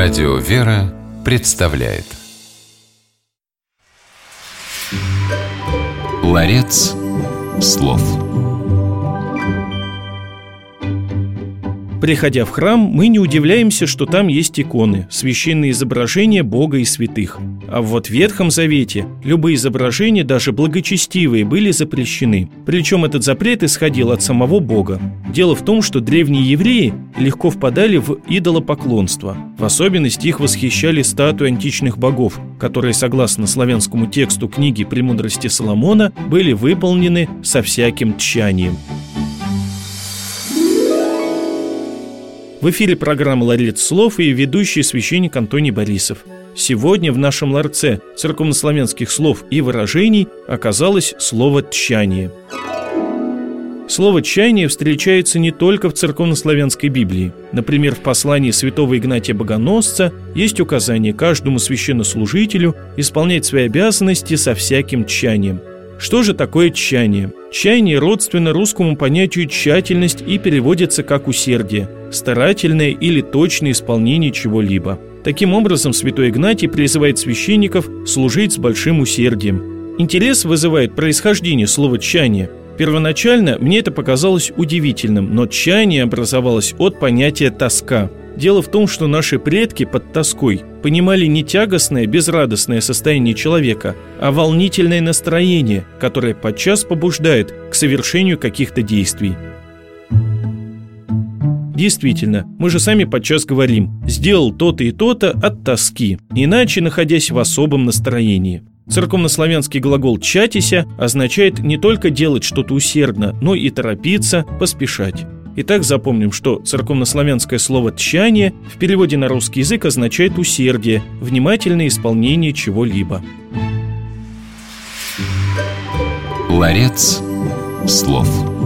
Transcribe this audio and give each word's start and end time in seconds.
Радио 0.00 0.36
«Вера» 0.36 0.94
представляет. 1.24 2.06
Ларец 6.22 6.94
слов 7.60 8.27
Приходя 12.00 12.44
в 12.44 12.50
храм, 12.50 12.78
мы 12.78 13.08
не 13.08 13.18
удивляемся, 13.18 13.88
что 13.88 14.06
там 14.06 14.28
есть 14.28 14.60
иконы, 14.60 15.08
священные 15.10 15.72
изображения 15.72 16.44
Бога 16.44 16.78
и 16.78 16.84
святых. 16.84 17.38
А 17.66 17.82
вот 17.82 18.06
в 18.06 18.10
Ветхом 18.10 18.52
Завете 18.52 19.06
любые 19.24 19.56
изображения, 19.56 20.22
даже 20.22 20.52
благочестивые, 20.52 21.44
были 21.44 21.72
запрещены. 21.72 22.50
Причем 22.64 23.04
этот 23.04 23.24
запрет 23.24 23.64
исходил 23.64 24.12
от 24.12 24.22
самого 24.22 24.60
Бога. 24.60 25.00
Дело 25.34 25.56
в 25.56 25.64
том, 25.64 25.82
что 25.82 26.00
древние 26.00 26.48
евреи 26.48 26.94
легко 27.18 27.50
впадали 27.50 27.96
в 27.96 28.18
идолопоклонство. 28.28 29.36
В 29.58 29.64
особенности 29.64 30.28
их 30.28 30.38
восхищали 30.38 31.02
статуи 31.02 31.48
античных 31.48 31.98
богов, 31.98 32.40
которые, 32.60 32.94
согласно 32.94 33.48
славянскому 33.48 34.06
тексту 34.06 34.48
книги 34.48 34.84
«Премудрости 34.84 35.48
Соломона», 35.48 36.12
были 36.28 36.52
выполнены 36.52 37.28
со 37.42 37.60
всяким 37.60 38.16
тщанием. 38.16 38.76
В 42.60 42.70
эфире 42.70 42.96
программа 42.96 43.44
«Ларец 43.44 43.80
слов» 43.80 44.18
и 44.18 44.30
ведущий 44.30 44.82
священник 44.82 45.36
Антоний 45.36 45.70
Борисов. 45.70 46.18
Сегодня 46.56 47.12
в 47.12 47.18
нашем 47.18 47.52
ларце 47.52 48.00
церковнославянских 48.16 49.12
слов 49.12 49.44
и 49.48 49.60
выражений 49.60 50.26
оказалось 50.48 51.14
слово 51.20 51.62
«тчание». 51.62 52.32
Слово 53.86 54.22
«чаяние» 54.22 54.66
встречается 54.66 55.38
не 55.38 55.52
только 55.52 55.88
в 55.88 55.94
церковнославянской 55.94 56.88
Библии. 56.88 57.32
Например, 57.52 57.94
в 57.94 58.00
послании 58.00 58.50
святого 58.50 58.98
Игнатия 58.98 59.34
Богоносца 59.34 60.12
есть 60.34 60.58
указание 60.58 61.14
каждому 61.14 61.60
священнослужителю 61.60 62.74
исполнять 62.96 63.44
свои 63.44 63.66
обязанности 63.66 64.34
со 64.34 64.56
всяким 64.56 65.06
тщанием. 65.06 65.60
Что 66.00 66.24
же 66.24 66.34
такое 66.34 66.70
тщание? 66.70 67.32
Тщание 67.52 67.98
родственно 67.98 68.52
русскому 68.52 68.96
понятию 68.96 69.46
тщательность 69.46 70.22
и 70.26 70.38
переводится 70.38 71.02
как 71.02 71.28
усердие, 71.28 71.88
старательное 72.10 72.90
или 72.90 73.20
точное 73.20 73.72
исполнение 73.72 74.30
чего-либо. 74.30 74.98
Таким 75.24 75.52
образом, 75.54 75.92
святой 75.92 76.30
Игнатий 76.30 76.68
призывает 76.68 77.18
священников 77.18 77.88
служить 78.06 78.52
с 78.52 78.58
большим 78.58 79.00
усердием. 79.00 79.96
Интерес 79.98 80.44
вызывает 80.44 80.94
происхождение 80.94 81.66
слова 81.66 81.98
«тщание». 81.98 82.50
Первоначально 82.78 83.58
мне 83.58 83.80
это 83.80 83.90
показалось 83.90 84.52
удивительным, 84.56 85.34
но 85.34 85.46
тщание 85.46 86.04
образовалось 86.04 86.74
от 86.78 87.00
понятия 87.00 87.50
«тоска». 87.50 88.08
Дело 88.36 88.62
в 88.62 88.68
том, 88.68 88.86
что 88.86 89.08
наши 89.08 89.40
предки 89.40 89.84
под 89.84 90.12
тоской 90.12 90.62
понимали 90.80 91.26
не 91.26 91.42
тягостное, 91.42 92.06
безрадостное 92.06 92.80
состояние 92.80 93.34
человека, 93.34 93.96
а 94.20 94.30
волнительное 94.30 95.00
настроение, 95.00 95.84
которое 95.98 96.36
подчас 96.36 96.84
побуждает 96.84 97.52
к 97.68 97.74
совершению 97.74 98.38
каких-то 98.38 98.82
действий. 98.82 99.34
Действительно, 101.78 102.44
мы 102.58 102.70
же 102.70 102.80
сами 102.80 103.04
подчас 103.04 103.44
говорим 103.44 104.02
«сделал 104.04 104.50
то-то 104.52 104.82
и 104.82 104.90
то-то 104.90 105.30
от 105.30 105.62
тоски», 105.62 106.18
иначе 106.34 106.80
находясь 106.80 107.30
в 107.30 107.38
особом 107.38 107.84
настроении. 107.84 108.64
Церковнославянский 108.90 109.78
глагол 109.78 110.18
«чатися» 110.18 110.86
означает 110.98 111.60
не 111.60 111.76
только 111.76 112.10
делать 112.10 112.42
что-то 112.42 112.74
усердно, 112.74 113.38
но 113.40 113.54
и 113.54 113.70
торопиться, 113.70 114.44
поспешать. 114.58 115.24
Итак, 115.54 115.84
запомним, 115.84 116.32
что 116.32 116.58
церковнославянское 116.58 117.60
слово 117.60 117.92
«тщание» 117.92 118.54
в 118.74 118.76
переводе 118.76 119.16
на 119.16 119.28
русский 119.28 119.60
язык 119.60 119.84
означает 119.84 120.36
усердие, 120.36 121.00
внимательное 121.20 121.86
исполнение 121.86 122.52
чего-либо. 122.52 123.22
Ларец 126.50 127.22
слов. 127.86 128.57